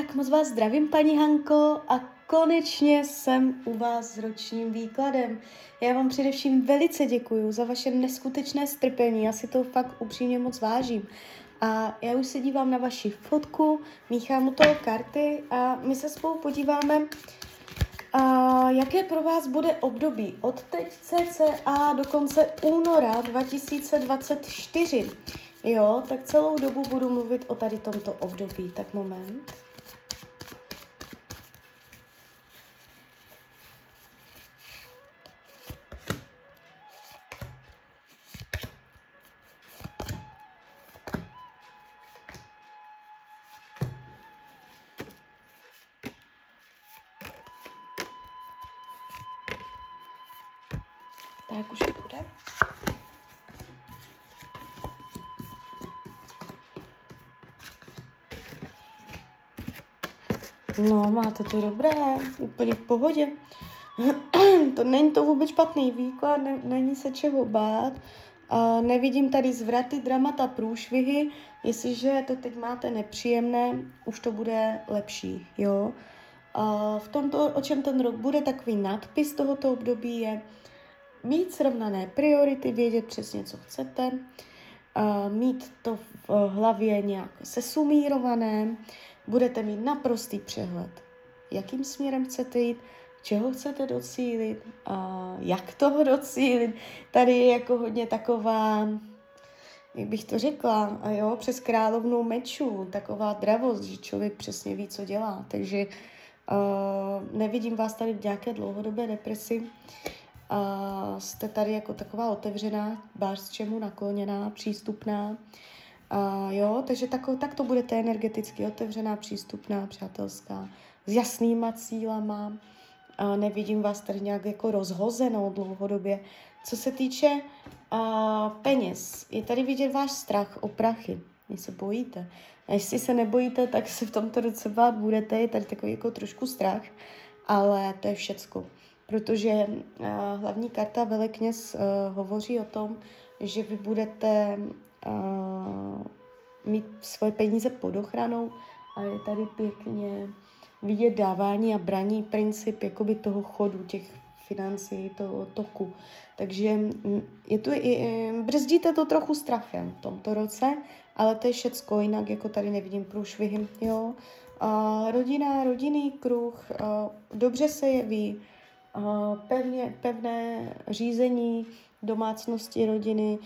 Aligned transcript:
Tak 0.00 0.14
moc 0.14 0.28
vás 0.28 0.48
zdravím, 0.48 0.88
paní 0.88 1.18
Hanko, 1.18 1.80
a 1.88 2.00
konečně 2.26 3.04
jsem 3.04 3.62
u 3.64 3.78
vás 3.78 4.14
s 4.14 4.18
ročním 4.18 4.72
výkladem. 4.72 5.40
Já 5.80 5.94
vám 5.94 6.08
především 6.08 6.66
velice 6.66 7.06
děkuji 7.06 7.52
za 7.52 7.64
vaše 7.64 7.90
neskutečné 7.90 8.66
strpení, 8.66 9.24
já 9.24 9.32
si 9.32 9.46
to 9.46 9.64
fakt 9.64 9.96
upřímně 9.98 10.38
moc 10.38 10.60
vážím. 10.60 11.08
A 11.60 11.98
já 12.02 12.12
už 12.12 12.26
se 12.26 12.40
dívám 12.40 12.70
na 12.70 12.78
vaši 12.78 13.10
fotku, 13.10 13.80
míchám 14.10 14.48
u 14.48 14.52
toho 14.52 14.74
karty 14.84 15.42
a 15.50 15.76
my 15.76 15.94
se 15.94 16.08
spolu 16.08 16.38
podíváme, 16.38 17.00
a 18.12 18.70
jaké 18.70 19.02
pro 19.02 19.22
vás 19.22 19.46
bude 19.46 19.76
období 19.76 20.38
od 20.40 20.62
teď 20.62 20.92
cca 21.02 21.92
do 21.92 22.04
konce 22.04 22.50
února 22.62 23.20
2024. 23.20 25.10
Jo, 25.64 26.02
tak 26.08 26.24
celou 26.24 26.58
dobu 26.58 26.82
budu 26.82 27.10
mluvit 27.10 27.44
o 27.46 27.54
tady 27.54 27.78
tomto 27.78 28.12
období. 28.12 28.72
Tak 28.74 28.94
moment. 28.94 29.63
Tak 51.54 51.72
už 51.72 51.78
bude. 51.78 52.24
No, 60.88 61.10
máte 61.10 61.44
to 61.44 61.60
dobré, 61.60 61.90
úplně 62.38 62.74
v 62.74 62.78
pohodě. 62.78 63.28
to 64.76 64.84
není 64.84 65.10
to 65.10 65.24
vůbec 65.24 65.50
špatný 65.50 65.90
výklad, 65.90 66.36
ne, 66.36 66.58
není 66.64 66.96
se 66.96 67.10
čeho 67.10 67.44
bát. 67.44 67.92
A 68.50 68.80
nevidím 68.80 69.30
tady 69.30 69.52
zvraty, 69.52 70.00
dramata, 70.00 70.46
průšvihy. 70.46 71.30
Jestliže 71.64 72.24
to 72.26 72.36
teď 72.36 72.56
máte 72.56 72.90
nepříjemné, 72.90 73.72
už 74.04 74.20
to 74.20 74.32
bude 74.32 74.80
lepší, 74.88 75.46
jo. 75.58 75.92
A 76.54 76.98
v 76.98 77.08
tomto, 77.08 77.48
o 77.48 77.60
čem 77.60 77.82
ten 77.82 78.00
rok 78.00 78.14
bude, 78.14 78.42
takový 78.42 78.76
nadpis 78.76 79.34
tohoto 79.34 79.72
období 79.72 80.20
je 80.20 80.42
mít 81.24 81.54
srovnané 81.54 82.06
priority, 82.06 82.72
vědět 82.72 83.04
přesně, 83.04 83.44
co 83.44 83.56
chcete, 83.56 84.10
mít 85.28 85.72
to 85.82 85.98
v 86.28 86.48
hlavě 86.48 87.02
nějak 87.02 87.30
sesumírované, 87.42 88.76
budete 89.26 89.62
mít 89.62 89.84
naprostý 89.84 90.38
přehled, 90.38 90.90
jakým 91.50 91.84
směrem 91.84 92.24
chcete 92.24 92.58
jít, 92.58 92.78
čeho 93.22 93.52
chcete 93.52 93.86
docílit, 93.86 94.58
a 94.86 95.36
jak 95.38 95.74
toho 95.74 96.04
docílit. 96.04 96.74
Tady 97.10 97.32
je 97.32 97.52
jako 97.52 97.78
hodně 97.78 98.06
taková, 98.06 98.88
jak 99.94 100.08
bych 100.08 100.24
to 100.24 100.38
řekla, 100.38 100.98
a 101.02 101.10
jo, 101.10 101.36
přes 101.40 101.60
královnou 101.60 102.22
mečů, 102.22 102.88
taková 102.92 103.32
dravost, 103.32 103.82
že 103.82 103.96
člověk 103.96 104.32
přesně 104.32 104.76
ví, 104.76 104.88
co 104.88 105.04
dělá. 105.04 105.44
Takže 105.48 105.86
uh, 105.86 107.38
nevidím 107.38 107.76
vás 107.76 107.94
tady 107.94 108.12
v 108.12 108.24
nějaké 108.24 108.52
dlouhodobé 108.52 109.06
depresi. 109.06 109.62
Uh, 110.50 111.18
jste 111.18 111.48
tady 111.48 111.72
jako 111.72 111.94
taková 111.94 112.30
otevřená, 112.30 113.02
bář 113.14 113.50
čemu 113.50 113.78
nakloněná, 113.78 114.50
přístupná. 114.50 115.28
Uh, 115.28 116.52
jo, 116.52 116.84
takže 116.86 117.06
tak, 117.06 117.28
tak 117.40 117.54
to 117.54 117.64
budete 117.64 118.00
energeticky 118.00 118.66
otevřená, 118.66 119.16
přístupná, 119.16 119.86
přátelská, 119.86 120.68
s 121.06 121.12
jasnýma 121.12 121.72
cílama. 121.72 122.52
Uh, 123.20 123.36
nevidím 123.36 123.82
vás 123.82 124.00
tady 124.00 124.20
nějak 124.20 124.44
jako 124.44 124.70
rozhozenou 124.70 125.50
dlouhodobě. 125.50 126.20
Co 126.66 126.76
se 126.76 126.92
týče 126.92 127.40
uh, 127.92 128.48
peněz, 128.62 129.26
je 129.30 129.42
tady 129.42 129.62
vidět 129.62 129.92
váš 129.92 130.10
strach 130.10 130.58
o 130.60 130.68
prachy. 130.68 131.20
Vy 131.48 131.56
se 131.56 131.72
bojíte. 131.72 132.30
A 132.68 132.72
jestli 132.72 132.98
se 132.98 133.14
nebojíte, 133.14 133.66
tak 133.66 133.88
se 133.88 134.06
v 134.06 134.10
tomto 134.10 134.40
roce 134.40 134.68
bát 134.68 134.94
budete. 134.94 135.40
Je 135.40 135.48
tady 135.48 135.64
takový 135.64 135.92
jako 135.92 136.10
trošku 136.10 136.46
strach, 136.46 136.82
ale 137.46 137.94
to 138.00 138.08
je 138.08 138.14
všecko. 138.14 138.66
Protože 139.14 139.66
uh, 139.98 140.06
hlavní 140.40 140.70
karta 140.70 141.04
Velekněz 141.04 141.74
uh, 141.74 141.80
hovoří 142.16 142.60
o 142.60 142.64
tom, 142.64 142.96
že 143.40 143.62
vy 143.62 143.76
budete 143.76 144.58
uh, 145.06 146.02
mít 146.64 146.84
svoje 147.00 147.32
peníze 147.32 147.70
pod 147.70 147.96
ochranou 147.96 148.50
a 148.96 149.02
je 149.02 149.18
tady 149.26 149.46
pěkně 149.56 150.26
vidět 150.82 151.10
dávání 151.10 151.74
a 151.74 151.78
braní 151.78 152.22
princip 152.22 152.82
jakoby 152.82 153.14
toho 153.14 153.42
chodu 153.42 153.84
těch 153.84 154.02
financí, 154.48 155.10
toho 155.16 155.46
toku. 155.46 155.92
Takže 156.36 156.78
je 157.46 157.58
tu, 157.58 157.70
i, 157.72 158.32
brzdíte 158.42 158.92
to 158.92 159.04
trochu 159.04 159.34
strachem 159.34 159.94
v 159.98 160.02
tomto 160.02 160.34
roce, 160.34 160.76
ale 161.16 161.34
to 161.34 161.46
je 161.46 161.52
všecko, 161.52 162.00
jinak 162.00 162.30
jako 162.30 162.48
tady 162.48 162.70
nevidím 162.70 163.04
průšvihy, 163.04 163.66
jo. 163.80 164.14
A 164.60 165.04
rodina, 165.10 165.64
rodinný 165.64 166.10
kruh, 166.10 166.70
a 166.82 167.10
dobře 167.34 167.68
se 167.68 167.88
jeví, 167.88 168.40
pevně, 169.48 169.94
pevné 170.00 170.68
řízení 170.88 171.66
domácnosti 172.02 172.86
rodiny, 172.86 173.38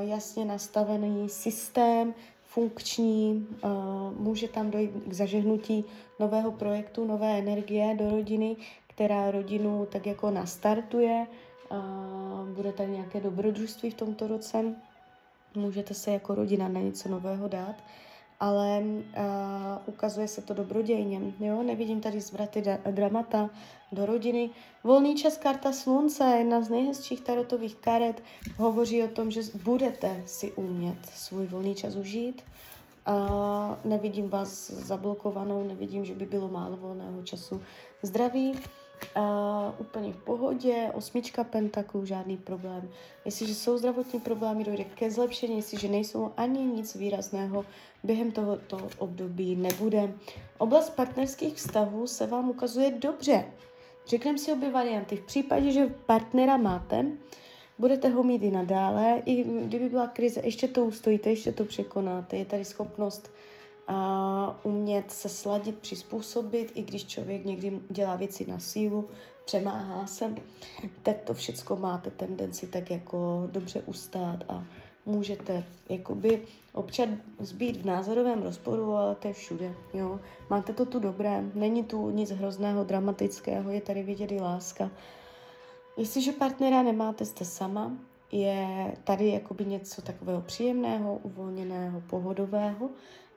jasně 0.00 0.44
nastavený 0.44 1.28
systém, 1.28 2.14
funkční, 2.44 3.46
může 4.18 4.48
tam 4.48 4.70
dojít 4.70 4.90
k 5.06 5.12
zažehnutí 5.12 5.84
nového 6.18 6.52
projektu, 6.52 7.04
nové 7.04 7.38
energie 7.38 7.94
do 7.94 8.10
rodiny, 8.10 8.56
která 8.86 9.30
rodinu 9.30 9.86
tak 9.90 10.06
jako 10.06 10.30
nastartuje. 10.30 11.26
Bude 12.54 12.72
tady 12.72 12.92
nějaké 12.92 13.20
dobrodružství 13.20 13.90
v 13.90 13.94
tomto 13.94 14.26
roce. 14.26 14.64
Můžete 15.54 15.94
se 15.94 16.10
jako 16.10 16.34
rodina 16.34 16.68
na 16.68 16.80
něco 16.80 17.08
nového 17.08 17.48
dát, 17.48 17.74
ale 18.40 18.82
uh, 18.82 19.14
ukazuje 19.86 20.28
se 20.28 20.42
to 20.42 20.54
dobrodějně. 20.54 21.20
Jo? 21.40 21.62
Nevidím 21.62 22.00
tady 22.00 22.20
zvraty 22.20 22.60
da- 22.60 22.92
dramata 22.92 23.50
do 23.92 24.06
rodiny. 24.06 24.50
Volný 24.84 25.16
čas 25.16 25.36
karta 25.36 25.72
slunce, 25.72 26.24
jedna 26.24 26.60
z 26.60 26.68
nejhezčích 26.70 27.20
tarotových 27.20 27.76
karet, 27.76 28.22
hovoří 28.56 29.02
o 29.02 29.08
tom, 29.08 29.30
že 29.30 29.40
budete 29.62 30.22
si 30.26 30.52
umět 30.52 31.06
svůj 31.14 31.46
volný 31.46 31.74
čas 31.74 31.96
užít. 31.96 32.42
Uh, 33.08 33.14
nevidím 33.84 34.28
vás 34.28 34.70
zablokovanou, 34.70 35.64
nevidím, 35.64 36.04
že 36.04 36.14
by 36.14 36.26
bylo 36.26 36.48
málo 36.48 36.76
volného 36.76 37.22
času. 37.22 37.62
Zdraví, 38.02 38.52
Uh, 39.16 39.22
úplně 39.78 40.12
v 40.12 40.16
pohodě, 40.16 40.90
osmička 40.94 41.44
pentaklů, 41.44 42.04
žádný 42.04 42.36
problém. 42.36 42.90
Jestliže 43.24 43.54
jsou 43.54 43.78
zdravotní 43.78 44.20
problémy, 44.20 44.64
dojde 44.64 44.84
ke 44.84 45.10
zlepšení, 45.10 45.56
jestliže 45.56 45.88
nejsou 45.88 46.32
ani 46.36 46.58
nic 46.58 46.94
výrazného, 46.94 47.64
během 48.04 48.32
tohoto 48.32 48.88
období 48.98 49.56
nebude. 49.56 50.12
Oblast 50.58 50.90
partnerských 50.90 51.54
vztahů 51.54 52.06
se 52.06 52.26
vám 52.26 52.50
ukazuje 52.50 52.90
dobře. 52.90 53.44
Řekneme 54.06 54.38
si 54.38 54.52
obě 54.52 54.70
varianty. 54.70 55.16
V 55.16 55.26
případě, 55.26 55.72
že 55.72 55.94
partnera 56.06 56.56
máte, 56.56 57.06
budete 57.78 58.08
ho 58.08 58.22
mít 58.22 58.42
i 58.42 58.50
nadále, 58.50 59.22
i 59.24 59.44
kdyby 59.44 59.88
byla 59.88 60.06
krize, 60.06 60.40
ještě 60.44 60.68
to 60.68 60.84
ustojíte, 60.84 61.30
ještě 61.30 61.52
to 61.52 61.64
překonáte. 61.64 62.36
Je 62.36 62.44
tady 62.44 62.64
schopnost 62.64 63.30
a 63.90 64.60
umět 64.62 65.10
se 65.10 65.28
sladit, 65.28 65.78
přizpůsobit, 65.78 66.72
i 66.74 66.82
když 66.82 67.06
člověk 67.06 67.44
někdy 67.44 67.80
dělá 67.90 68.16
věci 68.16 68.46
na 68.50 68.58
sílu, 68.58 69.08
přemáhá 69.44 70.06
se, 70.06 70.34
tak 71.02 71.16
to 71.20 71.34
všecko 71.34 71.76
máte 71.76 72.10
tendenci 72.10 72.66
tak 72.66 72.90
jako 72.90 73.48
dobře 73.52 73.82
ustát 73.86 74.44
a 74.48 74.64
můžete 75.06 75.64
jakoby 75.88 76.42
občas 76.72 77.08
zbýt 77.38 77.76
v 77.76 77.86
názorovém 77.86 78.42
rozporu, 78.42 78.94
ale 78.94 79.14
to 79.14 79.28
je 79.28 79.34
všude, 79.34 79.74
jo. 79.94 80.20
Máte 80.50 80.72
to 80.72 80.86
tu 80.86 80.98
dobré, 80.98 81.44
není 81.54 81.84
tu 81.84 82.10
nic 82.10 82.30
hrozného, 82.30 82.84
dramatického, 82.84 83.70
je 83.70 83.80
tady 83.80 84.02
vidět 84.02 84.32
i 84.32 84.40
láska. 84.40 84.90
Jestliže 85.96 86.32
partnera 86.32 86.82
nemáte, 86.82 87.24
jste 87.24 87.44
sama, 87.44 87.92
je 88.32 88.92
tady 89.04 89.28
jakoby 89.28 89.64
něco 89.64 90.02
takového 90.02 90.40
příjemného, 90.40 91.20
uvolněného, 91.22 92.00
pohodového 92.00 92.90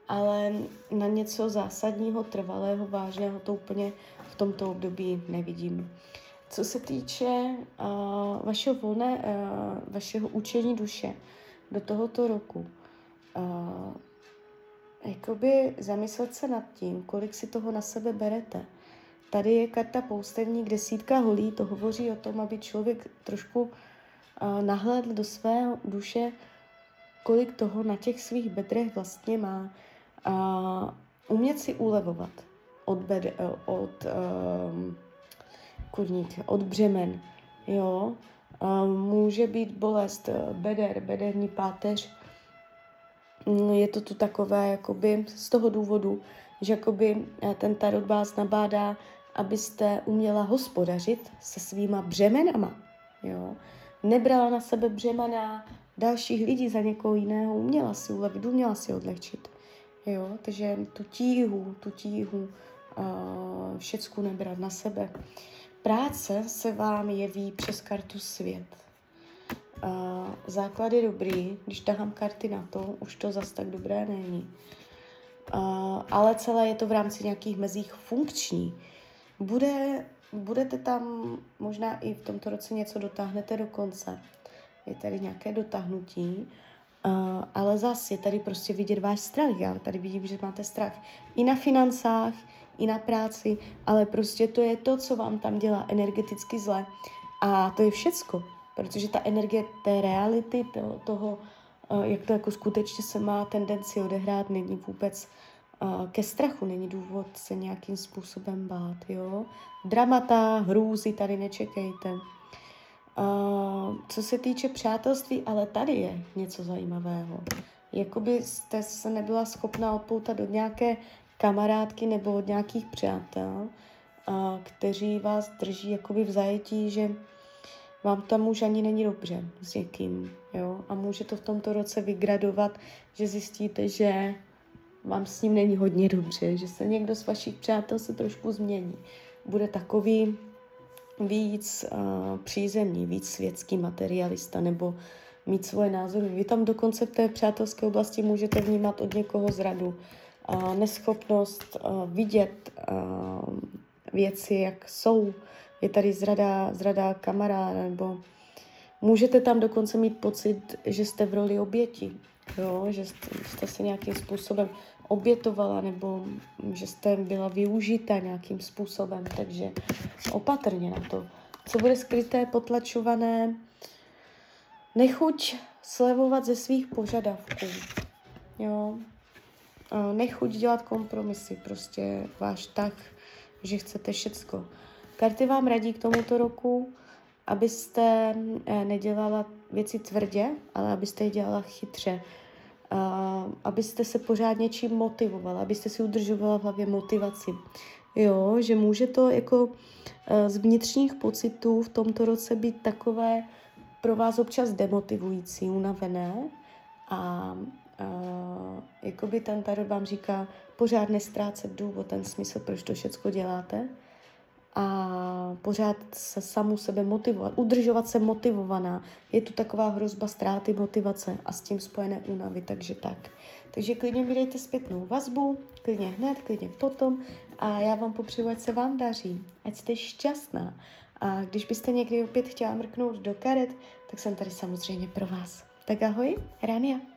ale 0.08 0.52
na 0.90 1.06
něco 1.06 1.48
zásadního, 1.48 2.24
trvalého, 2.24 2.86
vážného 2.86 3.40
to 3.40 3.54
úplně 3.54 3.92
v 4.30 4.34
tomto 4.36 4.70
období 4.70 5.22
nevidím. 5.28 5.90
Co 6.50 6.64
se 6.64 6.80
týče 6.80 7.24
uh, 7.24 7.86
vašeho 8.44 8.74
volné, 8.74 9.14
uh, 9.14 9.94
vašeho 9.94 10.28
učení 10.28 10.76
duše 10.76 11.14
do 11.70 11.80
tohoto 11.80 12.28
roku, 12.28 12.66
uh, 13.36 13.94
jakoby 15.04 15.74
zamyslet 15.78 16.34
se 16.34 16.48
nad 16.48 16.64
tím, 16.74 17.02
kolik 17.02 17.34
si 17.34 17.46
toho 17.46 17.72
na 17.72 17.80
sebe 17.80 18.12
berete. 18.12 18.64
Tady 19.30 19.54
je 19.54 19.66
karta 19.66 20.02
poustevník, 20.02 20.68
desítka 20.68 21.18
holí, 21.18 21.52
to 21.52 21.64
hovoří 21.64 22.10
o 22.10 22.16
tom, 22.16 22.40
aby 22.40 22.58
člověk 22.58 23.10
trošku 23.24 23.62
uh, 23.62 24.62
nahlédl 24.62 25.12
do 25.12 25.24
své 25.24 25.78
duše, 25.84 26.32
kolik 27.22 27.54
toho 27.54 27.82
na 27.82 27.96
těch 27.96 28.20
svých 28.20 28.50
bedrech 28.50 28.94
vlastně 28.94 29.38
má 29.38 29.70
a 30.24 30.94
umět 31.28 31.58
si 31.58 31.74
ulevovat 31.74 32.30
od, 32.84 32.98
bed, 32.98 33.34
od 33.66 34.06
um, 34.70 34.96
kurník, 35.90 36.40
od 36.46 36.62
břemen, 36.62 37.20
jo. 37.66 38.12
Um, 38.60 39.00
může 39.00 39.46
být 39.46 39.70
bolest 39.70 40.28
beder, 40.52 41.00
bederní 41.00 41.48
páteř, 41.48 42.10
mm, 43.46 43.70
je 43.72 43.88
to 43.88 44.00
tu 44.00 44.14
takové, 44.14 44.68
jakoby 44.68 45.24
z 45.28 45.48
toho 45.50 45.68
důvodu, 45.68 46.20
že 46.60 46.72
jakoby 46.72 47.26
ten 47.58 47.74
tarot 47.74 48.06
vás 48.06 48.36
nabádá, 48.36 48.96
abyste 49.34 50.00
uměla 50.04 50.42
hospodařit 50.42 51.32
se 51.40 51.60
svýma 51.60 52.02
břemenama, 52.02 52.74
jo. 53.22 53.54
Nebrala 54.02 54.50
na 54.50 54.60
sebe 54.60 54.88
břemena 54.88 55.66
dalších 55.98 56.46
lidí 56.46 56.68
za 56.68 56.80
někoho 56.80 57.14
jiného, 57.14 57.54
uměla 57.54 57.94
si 57.94 58.12
ulevit, 58.12 58.44
uměla 58.44 58.74
si 58.74 58.94
odlehčit. 58.94 59.53
Jo, 60.06 60.30
takže 60.42 60.76
tu 60.92 61.04
tíhu, 61.04 61.76
tu 61.80 61.90
tíhu, 61.90 62.48
uh, 62.98 63.78
všecku 63.78 64.22
nebrat 64.22 64.58
na 64.58 64.70
sebe. 64.70 65.10
Práce 65.82 66.42
se 66.46 66.72
vám 66.72 67.10
jeví 67.10 67.52
přes 67.52 67.80
kartu 67.80 68.18
svět. 68.18 68.66
Uh, 69.84 69.90
základ 70.46 70.92
je 70.92 71.02
dobrý, 71.02 71.58
když 71.64 71.80
tahám 71.80 72.10
karty 72.10 72.48
na 72.48 72.66
to, 72.70 72.94
už 73.00 73.16
to 73.16 73.32
zas 73.32 73.52
tak 73.52 73.66
dobré 73.66 74.06
není. 74.06 74.50
Uh, 75.54 76.02
ale 76.10 76.34
celé 76.34 76.68
je 76.68 76.74
to 76.74 76.86
v 76.86 76.92
rámci 76.92 77.24
nějakých 77.24 77.56
mezích 77.56 77.94
funkční. 77.94 78.74
Bude, 79.40 80.06
budete 80.32 80.78
tam 80.78 81.32
možná 81.58 81.98
i 81.98 82.14
v 82.14 82.20
tomto 82.20 82.50
roce 82.50 82.74
něco 82.74 82.98
dotáhnete 82.98 83.56
do 83.56 83.66
konce. 83.66 84.18
Je 84.86 84.94
tady 84.94 85.20
nějaké 85.20 85.52
dotáhnutí, 85.52 86.48
Uh, 87.06 87.44
ale 87.54 87.78
zase 87.78 88.14
je 88.14 88.18
tady 88.18 88.38
prostě 88.38 88.72
vidět 88.72 88.98
váš 88.98 89.20
strach. 89.20 89.58
Já 89.58 89.74
tady 89.74 89.98
vidím, 89.98 90.26
že 90.26 90.38
máte 90.42 90.64
strach 90.64 90.92
i 91.36 91.44
na 91.44 91.54
financách, 91.54 92.34
i 92.78 92.86
na 92.86 92.98
práci, 92.98 93.58
ale 93.86 94.06
prostě 94.06 94.48
to 94.48 94.60
je 94.60 94.76
to, 94.76 94.96
co 94.96 95.16
vám 95.16 95.38
tam 95.38 95.58
dělá 95.58 95.86
energeticky 95.88 96.58
zle. 96.58 96.86
A 97.42 97.70
to 97.70 97.82
je 97.82 97.90
všecko, 97.90 98.42
protože 98.76 99.08
ta 99.08 99.20
energie 99.24 99.64
té 99.84 100.00
reality, 100.00 100.64
toho, 100.74 101.00
toho 101.06 101.38
uh, 101.88 102.02
jak 102.04 102.26
to 102.26 102.32
jako 102.32 102.50
skutečně 102.50 103.04
se 103.04 103.18
má 103.18 103.44
tendenci 103.44 104.00
odehrát, 104.00 104.50
není 104.50 104.76
vůbec 104.86 105.28
uh, 105.82 106.10
ke 106.10 106.22
strachu, 106.22 106.66
není 106.66 106.88
důvod 106.88 107.26
se 107.34 107.54
nějakým 107.54 107.96
způsobem 107.96 108.68
bát, 108.68 108.96
jo. 109.08 109.44
Dramata, 109.84 110.58
hrůzy 110.58 111.12
tady 111.12 111.36
nečekejte. 111.36 112.10
Uh, 113.18 113.96
co 114.08 114.22
se 114.22 114.38
týče 114.38 114.68
přátelství, 114.68 115.42
ale 115.46 115.66
tady 115.66 115.92
je 115.92 116.24
něco 116.36 116.64
zajímavého. 116.64 117.40
Jakoby 117.92 118.42
jste 118.42 118.82
se 118.82 119.10
nebyla 119.10 119.44
schopna 119.44 119.92
odpoutat 119.92 120.40
od 120.40 120.50
nějaké 120.50 120.96
kamarádky 121.38 122.06
nebo 122.06 122.34
od 122.34 122.46
nějakých 122.46 122.86
přátel, 122.86 123.68
uh, 124.28 124.34
kteří 124.62 125.18
vás 125.18 125.50
drží 125.60 125.90
jakoby 125.90 126.24
v 126.24 126.30
zajetí, 126.30 126.90
že 126.90 127.10
vám 128.04 128.22
tam 128.22 128.48
už 128.48 128.62
ani 128.62 128.82
není 128.82 129.04
dobře 129.04 129.44
s 129.62 129.74
někým, 129.74 130.32
jo? 130.54 130.84
A 130.88 130.94
může 130.94 131.24
to 131.24 131.36
v 131.36 131.40
tomto 131.40 131.72
roce 131.72 132.00
vygradovat, 132.00 132.78
že 133.14 133.26
zjistíte, 133.26 133.88
že 133.88 134.34
vám 135.04 135.26
s 135.26 135.42
ním 135.42 135.54
není 135.54 135.76
hodně 135.76 136.08
dobře, 136.08 136.56
že 136.56 136.68
se 136.68 136.86
někdo 136.86 137.14
z 137.14 137.26
vašich 137.26 137.54
přátel 137.54 137.98
se 137.98 138.14
trošku 138.14 138.52
změní. 138.52 138.98
Bude 139.46 139.68
takový 139.68 140.38
víc 141.20 141.84
uh, 141.92 142.38
přízemní, 142.44 143.06
víc 143.06 143.30
světský 143.30 143.76
materialista 143.76 144.60
nebo 144.60 144.94
mít 145.46 145.66
svoje 145.66 145.90
názory. 145.90 146.28
Vy 146.28 146.44
tam 146.44 146.64
dokonce 146.64 147.06
v 147.06 147.10
té 147.10 147.28
přátelské 147.28 147.86
oblasti 147.86 148.22
můžete 148.22 148.60
vnímat 148.60 149.00
od 149.00 149.14
někoho 149.14 149.48
zradu. 149.52 149.94
Uh, 150.48 150.74
neschopnost 150.76 151.76
uh, 151.84 152.10
vidět 152.10 152.72
uh, 152.92 153.58
věci, 154.12 154.54
jak 154.54 154.88
jsou. 154.88 155.34
Je 155.80 155.88
tady 155.88 156.12
zrada, 156.12 156.74
zrada 156.74 157.14
kamaráda, 157.14 157.82
nebo 157.82 158.20
můžete 159.00 159.40
tam 159.40 159.60
dokonce 159.60 159.98
mít 159.98 160.20
pocit, 160.20 160.76
že 160.84 161.04
jste 161.04 161.26
v 161.26 161.34
roli 161.34 161.58
oběti, 161.60 162.12
jo? 162.58 162.86
že 162.90 163.04
jste, 163.04 163.44
jste 163.44 163.66
se 163.66 163.82
nějakým 163.82 164.14
způsobem 164.14 164.68
obětovala 165.08 165.80
nebo 165.80 166.24
že 166.72 166.86
jste 166.86 167.16
byla 167.16 167.48
využita 167.48 168.18
nějakým 168.18 168.60
způsobem, 168.60 169.24
takže 169.36 169.72
opatrně 170.32 170.90
na 170.90 171.00
to. 171.10 171.26
Co 171.68 171.78
bude 171.78 171.96
skryté, 171.96 172.46
potlačované, 172.46 173.54
nechuť 174.94 175.56
slevovat 175.82 176.44
ze 176.44 176.56
svých 176.56 176.86
požadavků, 176.86 177.66
jo. 178.58 178.98
Nechuť 180.12 180.50
dělat 180.50 180.82
kompromisy, 180.82 181.60
prostě 181.64 182.28
váš 182.40 182.66
tak, 182.66 182.92
že 183.62 183.78
chcete 183.78 184.12
všecko. 184.12 184.66
Karty 185.16 185.46
vám 185.46 185.66
radí 185.66 185.92
k 185.92 186.02
tomuto 186.02 186.38
roku, 186.38 186.92
abyste 187.46 188.34
eh, 188.66 188.84
nedělala 188.84 189.46
věci 189.74 189.98
tvrdě, 189.98 190.50
ale 190.74 190.92
abyste 190.92 191.24
je 191.24 191.30
dělala 191.30 191.60
chytře. 191.60 192.20
A 192.90 193.44
abyste 193.64 194.04
se 194.04 194.18
pořád 194.18 194.58
něčím 194.58 194.90
motivovala, 194.90 195.60
abyste 195.60 195.88
si 195.88 196.02
udržovala 196.02 196.58
v 196.58 196.62
hlavě 196.62 196.86
motivaci. 196.86 197.50
Jo, 198.16 198.56
že 198.60 198.76
může 198.76 199.06
to 199.06 199.30
jako 199.30 199.68
e, 200.26 200.50
z 200.50 200.56
vnitřních 200.56 201.14
pocitů 201.14 201.82
v 201.82 201.88
tomto 201.88 202.24
roce 202.24 202.56
být 202.56 202.82
takové 202.82 203.42
pro 204.00 204.16
vás 204.16 204.38
občas 204.38 204.72
demotivující, 204.72 205.70
unavené. 205.70 206.34
A, 207.08 207.16
a 207.18 207.56
jakoby 209.02 209.40
ten 209.40 209.62
tarot 209.62 209.88
vám 209.88 210.04
říká 210.04 210.48
pořád 210.76 211.08
nestrácet 211.08 211.72
důvod, 211.72 212.06
ten 212.06 212.24
smysl, 212.24 212.60
proč 212.60 212.82
to 212.82 212.94
všechno 212.94 213.30
děláte 213.30 213.88
a 214.74 215.56
pořád 215.62 215.96
se 216.12 216.40
samu 216.40 216.76
sebe 216.76 217.02
motivovat, 217.02 217.52
udržovat 217.56 218.08
se 218.08 218.18
motivovaná. 218.18 219.02
Je 219.32 219.40
tu 219.40 219.52
taková 219.52 219.88
hrozba 219.88 220.28
ztráty 220.28 220.72
motivace 220.72 221.38
a 221.44 221.52
s 221.52 221.60
tím 221.60 221.80
spojené 221.80 222.20
únavy, 222.26 222.62
takže 222.62 222.94
tak. 222.94 223.30
Takže 223.70 223.94
klidně 223.94 224.24
mi 224.24 224.34
dejte 224.34 224.58
zpětnou 224.58 225.06
vazbu, 225.06 225.58
klidně 225.82 226.06
hned, 226.06 226.42
klidně 226.42 226.68
potom 226.68 227.18
a 227.58 227.80
já 227.80 227.94
vám 227.94 228.12
popřeju, 228.12 228.48
ať 228.48 228.60
se 228.60 228.72
vám 228.72 228.96
daří, 228.96 229.44
ať 229.64 229.76
jste 229.76 229.96
šťastná. 229.96 230.74
A 231.20 231.44
když 231.44 231.64
byste 231.64 231.92
někdy 231.92 232.24
opět 232.24 232.48
chtěla 232.48 232.74
mrknout 232.74 233.16
do 233.16 233.34
karet, 233.34 233.70
tak 234.10 234.20
jsem 234.20 234.34
tady 234.34 234.50
samozřejmě 234.50 235.08
pro 235.08 235.26
vás. 235.26 235.64
Tak 235.86 236.02
ahoj, 236.02 236.36
Rania. 236.62 237.13